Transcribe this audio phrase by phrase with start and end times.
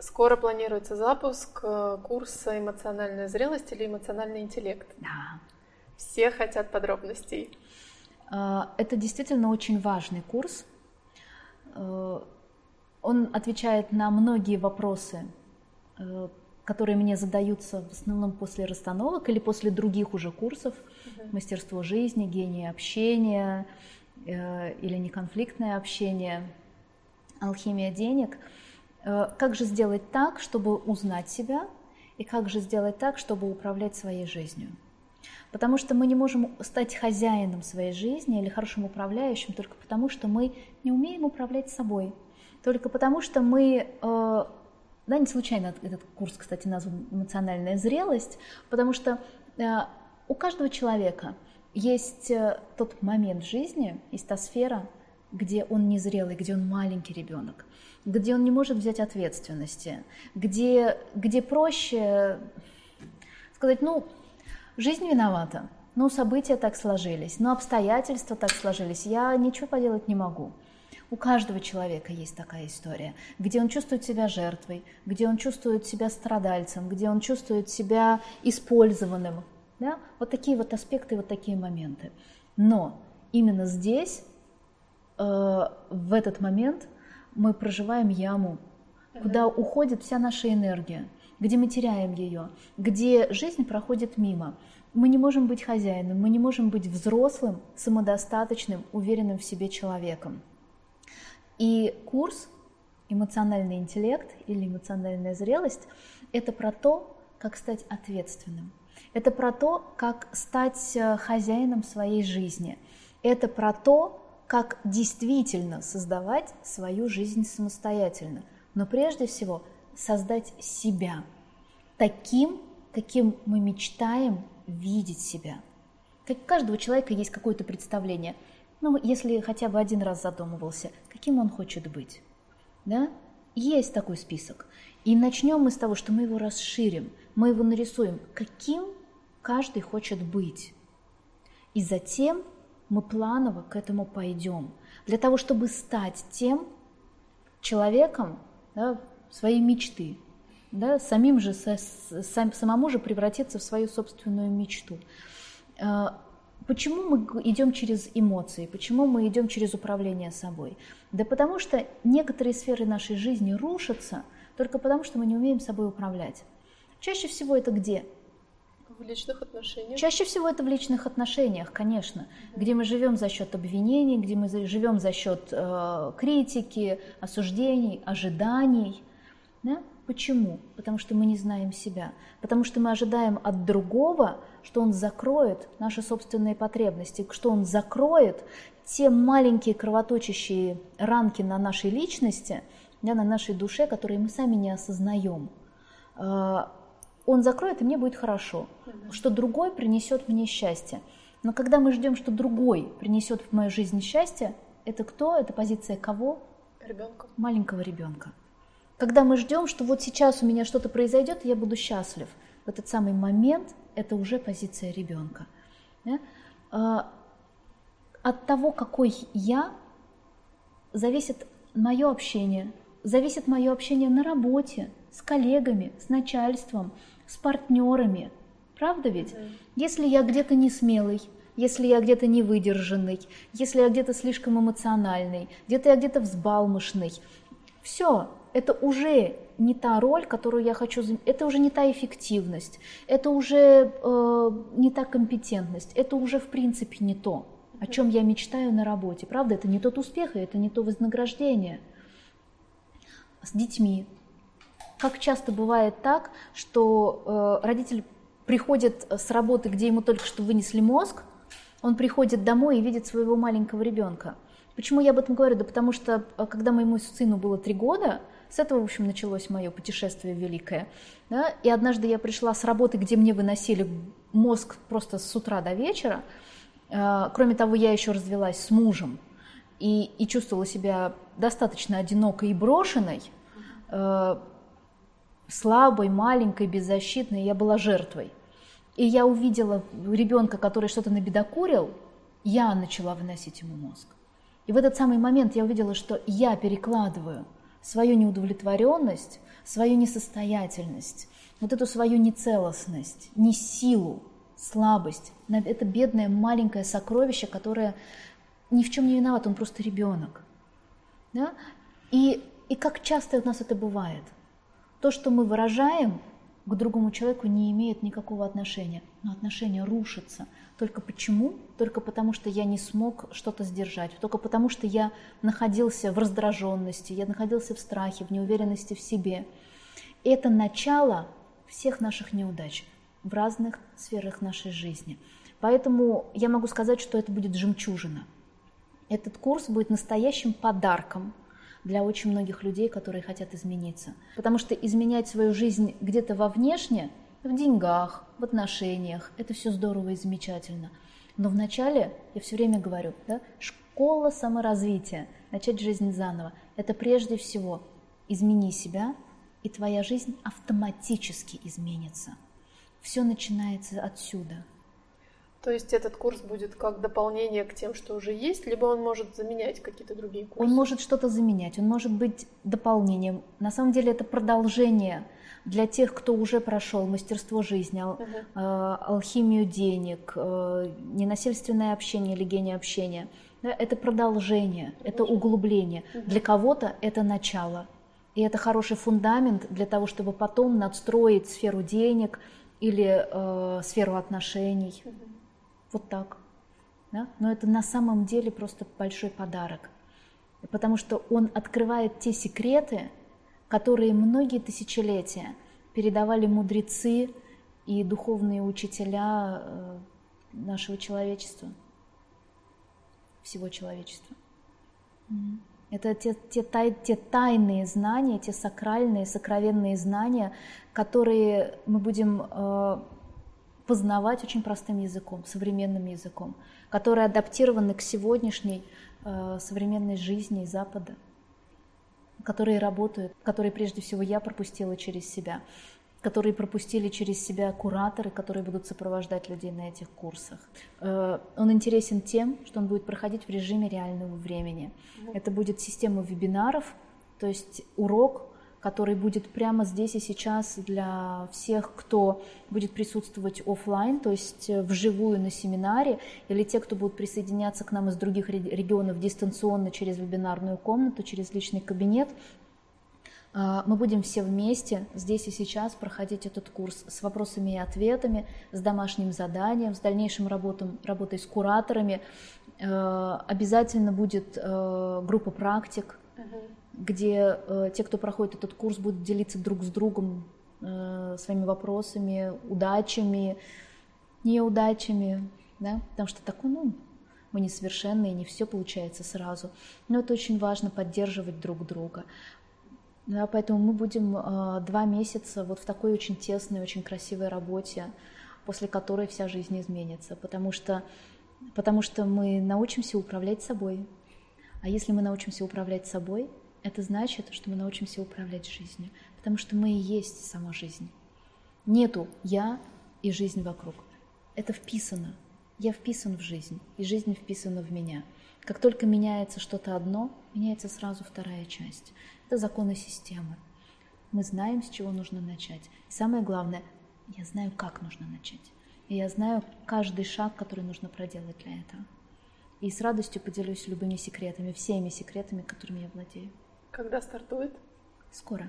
[0.00, 4.86] Скоро планируется запуск э, курса «Эмоциональная зрелость» или «Эмоциональный интеллект».
[4.98, 5.40] Да.
[5.96, 7.58] Все хотят подробностей.
[8.30, 10.64] А, это действительно очень важный курс.
[11.74, 12.20] Э,
[13.02, 15.26] он отвечает на многие вопросы,
[15.98, 16.28] э,
[16.64, 20.74] которые мне задаются в основном после расстановок или после других уже курсов.
[21.06, 21.28] Угу.
[21.32, 23.66] Мастерство жизни, гений общения
[24.26, 26.46] или неконфликтное общение,
[27.40, 28.67] алхимия денег– Э,
[29.38, 31.66] как же сделать так, чтобы узнать себя,
[32.18, 34.70] и как же сделать так, чтобы управлять своей жизнью.
[35.50, 40.28] Потому что мы не можем стать хозяином своей жизни или хорошим управляющим только потому, что
[40.28, 40.52] мы
[40.84, 42.12] не умеем управлять собой.
[42.62, 44.44] Только потому, что мы, э,
[45.06, 49.20] да, не случайно этот курс, кстати, назван «Эмоциональная зрелость», потому что
[49.56, 49.64] э,
[50.26, 51.34] у каждого человека
[51.72, 52.32] есть
[52.76, 54.86] тот момент жизни, есть та сфера,
[55.32, 57.66] где он незрелый, где он маленький ребенок,
[58.04, 60.04] где он не может взять ответственности,
[60.34, 62.38] где, где проще
[63.54, 64.06] сказать, ну,
[64.76, 70.52] жизнь виновата, ну, события так сложились, ну, обстоятельства так сложились, я ничего поделать не могу.
[71.10, 76.10] У каждого человека есть такая история, где он чувствует себя жертвой, где он чувствует себя
[76.10, 79.42] страдальцем, где он чувствует себя использованным.
[79.80, 79.98] Да?
[80.18, 82.12] Вот такие вот аспекты, вот такие моменты.
[82.56, 83.00] Но
[83.32, 84.22] именно здесь,
[85.18, 86.88] э, в этот момент,
[87.34, 88.58] мы проживаем яму,
[89.20, 91.08] куда уходит вся наша энергия,
[91.40, 94.54] где мы теряем ее, где жизнь проходит мимо.
[94.94, 100.40] Мы не можем быть хозяином, мы не можем быть взрослым, самодостаточным, уверенным в себе человеком.
[101.58, 102.48] И курс
[103.08, 105.86] «Эмоциональный интеллект» или «Эмоциональная зрелость»–
[106.32, 108.72] это про то, как стать ответственным.
[109.14, 112.78] Это про то, как стать э, хозяином своей жизни.
[113.22, 118.42] Это про то, как действительно создавать свою жизнь самостоятельно.
[118.74, 119.62] Но прежде всего
[119.94, 121.24] создать себя
[121.98, 122.60] таким,
[122.92, 125.60] каким мы мечтаем видеть себя.
[126.26, 128.34] Как у каждого человека есть какое-то представление.
[128.80, 132.22] Ну, если хотя бы один раз задумывался, каким он хочет быть.
[132.86, 133.10] Да?
[133.54, 134.66] Есть такой список.
[135.04, 138.86] И начнем мы с того, что мы его расширим, мы его нарисуем, каким
[139.42, 140.72] каждый хочет быть.
[141.74, 142.42] И затем
[142.88, 144.70] мы планово к этому пойдем.
[145.06, 146.66] Для того, чтобы стать тем
[147.60, 148.38] человеком
[148.74, 148.98] да,
[149.30, 150.16] своей мечты,
[150.70, 154.98] да, самим же, сам, самому же превратиться в свою собственную мечту.
[155.80, 156.18] А,
[156.66, 158.66] почему мы идем через эмоции?
[158.66, 160.76] Почему мы идем через управление собой?
[161.12, 164.24] Да потому что некоторые сферы нашей жизни рушатся
[164.56, 166.44] только потому, что мы не умеем собой управлять.
[167.00, 168.04] Чаще всего это где?
[168.98, 169.98] В личных отношениях?
[169.98, 172.60] Чаще всего это в личных отношениях, конечно, mm-hmm.
[172.60, 179.02] где мы живем за счет обвинений, где мы живем за счет э, критики, осуждений, ожиданий.
[179.62, 179.82] Да?
[180.06, 180.58] Почему?
[180.74, 182.12] Потому что мы не знаем себя.
[182.40, 188.42] Потому что мы ожидаем от другого, что он закроет наши собственные потребности, что он закроет
[188.84, 192.62] те маленькие кровоточащие ранки на нашей личности,
[193.02, 195.50] да, на нашей душе, которые мы сами не осознаем.
[197.30, 198.68] Он закроет, и мне будет хорошо,
[199.10, 201.02] что другой принесет мне счастье.
[201.42, 204.54] Но когда мы ждем, что другой принесет в мою жизнь счастье,
[204.86, 205.36] это кто?
[205.36, 206.38] Это позиция кого?
[206.80, 207.26] Ребенка.
[207.36, 208.32] Маленького ребенка.
[208.96, 212.28] Когда мы ждем, что вот сейчас у меня что-то произойдет, и я буду счастлив,
[212.64, 215.46] в этот самый момент это уже позиция ребенка.
[216.06, 216.20] Да?
[216.70, 217.12] А,
[218.22, 219.74] от того, какой я,
[220.94, 222.72] зависит мое общение,
[223.04, 226.92] зависит мое общение на работе, с коллегами, с начальством,
[227.26, 228.30] с партнерами.
[228.78, 229.32] Правда ведь?
[229.32, 229.50] Mm-hmm.
[229.74, 231.20] Если я где-то не смелый,
[231.56, 233.18] если я где-то не выдержанный,
[233.52, 237.10] если я где-то слишком эмоциональный, где-то я где-то взбалмошный,
[237.82, 242.78] все, это уже не та роль, которую я хочу, это уже не та эффективность,
[243.08, 247.44] это уже э, не та компетентность, это уже в принципе не то,
[247.80, 249.26] о чем я мечтаю на работе.
[249.26, 251.80] Правда, это не тот успех, и это не то вознаграждение.
[253.42, 254.06] С детьми
[254.98, 258.04] как часто бывает так, что э, родитель
[258.46, 261.22] приходит с работы, где ему только что вынесли мозг,
[261.82, 264.34] он приходит домой и видит своего маленького ребенка.
[264.74, 265.56] Почему я об этом говорю?
[265.56, 269.50] Да потому что, э, когда моему сыну было три года, с этого, в общем, началось
[269.50, 270.88] мое путешествие великое.
[271.28, 271.50] Да?
[271.62, 273.88] И однажды я пришла с работы, где мне выносили
[274.32, 276.22] мозг просто с утра до вечера.
[276.90, 279.18] Э, кроме того, я еще развелась с мужем
[279.78, 283.20] и, и чувствовала себя достаточно одинокой и брошенной.
[285.48, 288.30] Слабой, маленькой, беззащитной, я была жертвой.
[288.96, 291.90] И я увидела ребенка, который что-то набедокурил,
[292.44, 294.08] я начала выносить ему мозг.
[294.66, 297.46] И в этот самый момент я увидела, что я перекладываю
[297.80, 301.28] свою неудовлетворенность, свою несостоятельность,
[301.60, 304.22] вот эту свою нецелостность, не силу,
[304.56, 305.32] слабость.
[305.48, 307.94] Это бедное маленькое сокровище, которое
[308.70, 310.42] ни в чем не виноват, он просто ребенок.
[311.32, 311.54] Да?
[312.10, 314.24] И, и как часто у нас это бывает?
[315.00, 316.20] То, что мы выражаем
[316.66, 319.02] к другому человеку, не имеет никакого отношения.
[319.22, 320.46] Но отношения рушатся.
[320.76, 321.54] Только почему?
[321.78, 324.10] Только потому, что я не смог что-то сдержать.
[324.20, 329.46] Только потому, что я находился в раздраженности, я находился в страхе, в неуверенности в себе.
[330.24, 331.26] Это начало
[331.68, 332.84] всех наших неудач
[333.22, 335.18] в разных сферах нашей жизни.
[335.60, 338.26] Поэтому я могу сказать, что это будет жемчужина.
[339.08, 341.32] Этот курс будет настоящим подарком
[341.88, 344.14] для очень многих людей, которые хотят измениться.
[344.36, 347.10] Потому что изменять свою жизнь где-то во внешне–
[347.42, 349.32] в деньгах, в отношениях.
[349.36, 350.90] Это все здорово и замечательно.
[351.36, 357.82] Но вначале, я все время говорю, да, школа саморазвития, начать жизнь заново, это прежде всего
[358.28, 359.14] измени себя,
[359.62, 362.32] и твоя жизнь автоматически изменится.
[363.00, 364.64] Все начинается отсюда.
[365.68, 369.36] То есть этот курс будет как дополнение к тем, что уже есть, либо он может
[369.36, 370.66] заменять какие-то другие курсы?
[370.66, 373.42] Он может что-то заменять, он может быть дополнением.
[373.60, 375.24] На самом деле это продолжение
[375.66, 378.18] для тех, кто уже прошел мастерство жизни, ал,
[378.54, 383.28] uh алхимию денег, э, ненасильственное общение или гений общения.
[383.60, 386.02] Да, это продолжение, uh это углубление.
[386.14, 387.88] uh Для кого-то это начало.
[388.34, 392.40] И это хороший фундамент для того, чтобы потом надстроить сферу денег
[392.80, 395.02] или э, сферу отношений.
[395.04, 395.12] uh
[395.92, 396.38] Вот так.
[397.12, 397.28] Да?
[397.38, 399.90] Но это на самом деле просто большой подарок.
[400.70, 403.10] Потому что он открывает те секреты,
[403.68, 405.54] которые многие тысячелетия
[405.94, 407.30] передавали мудрецы
[407.86, 409.98] и духовные учителя э,
[410.52, 411.68] нашего человечества,
[413.42, 414.36] всего человечества.
[415.90, 420.52] Это те, те, тай, те тайные знания, те сакральные, сокровенные знания,
[420.92, 422.98] которые мы будем э,
[423.88, 426.54] познавать очень простым языком, современным языком,
[426.90, 428.84] которые адаптированы к сегодняшней
[429.24, 431.16] э, современной жизни Запада
[432.44, 435.60] которые работают, которые прежде всего я пропустила через себя,
[436.22, 440.58] которые пропустили через себя кураторы, которые будут сопровождать людей на этих курсах.
[441.00, 444.90] Э, он интересен тем, что он будет проходить в режиме реального времени.
[445.34, 446.94] Это будет система вебинаров,
[447.38, 448.47] то есть урок
[448.80, 454.82] который будет прямо здесь и сейчас для всех, кто будет присутствовать офлайн, то есть э,
[454.82, 460.18] вживую на семинаре, или те, кто будут присоединяться к нам из других регионов дистанционно через
[460.18, 462.28] вебинарную комнату, через личный кабинет.
[463.54, 468.46] А, мы будем все вместе здесь и сейчас проходить этот курс с вопросами и ответами,
[468.72, 472.20] с домашним заданием, с дальнейшим работом, работой с кураторами.
[472.78, 476.18] Э, обязательно будет э, группа практик,
[476.98, 480.44] где э, те, кто проходит этот курс, будут делиться друг с другом
[480.80, 483.56] э, своими вопросами, удачами,
[484.44, 485.48] неудачами,
[485.78, 486.92] да, потому что такое, ну,
[487.52, 489.70] мы несовершенные, не все получается сразу,
[490.08, 492.24] но это очень важно поддерживать друг друга.
[493.26, 498.06] Да, поэтому мы будем э, два месяца вот в такой очень тесной, очень красивой работе,
[498.64, 501.02] после которой вся жизнь изменится, потому что,
[501.74, 504.06] потому что мы научимся управлять собой.
[504.80, 506.48] А если мы научимся управлять собой,
[506.82, 511.10] это значит, что мы научимся управлять жизнью, потому что мы и есть сама жизнь.
[511.86, 512.80] Нету я
[513.22, 513.94] и жизнь вокруг.
[514.54, 515.34] Это вписано.
[515.78, 518.24] Я вписан в жизнь, и жизнь вписана в меня.
[518.62, 522.12] Как только меняется что-то одно, меняется сразу вторая часть.
[522.46, 523.56] Это законы системы.
[524.32, 525.82] Мы знаем, с чего нужно начать.
[526.08, 526.82] И самое главное,
[527.36, 528.72] я знаю, как нужно начать.
[529.08, 532.04] И я знаю каждый шаг, который нужно проделать для этого.
[532.80, 536.50] И с радостью поделюсь любыми секретами, всеми секретами, которыми я владею.
[536.90, 537.72] Когда стартует?
[538.30, 538.68] Скоро.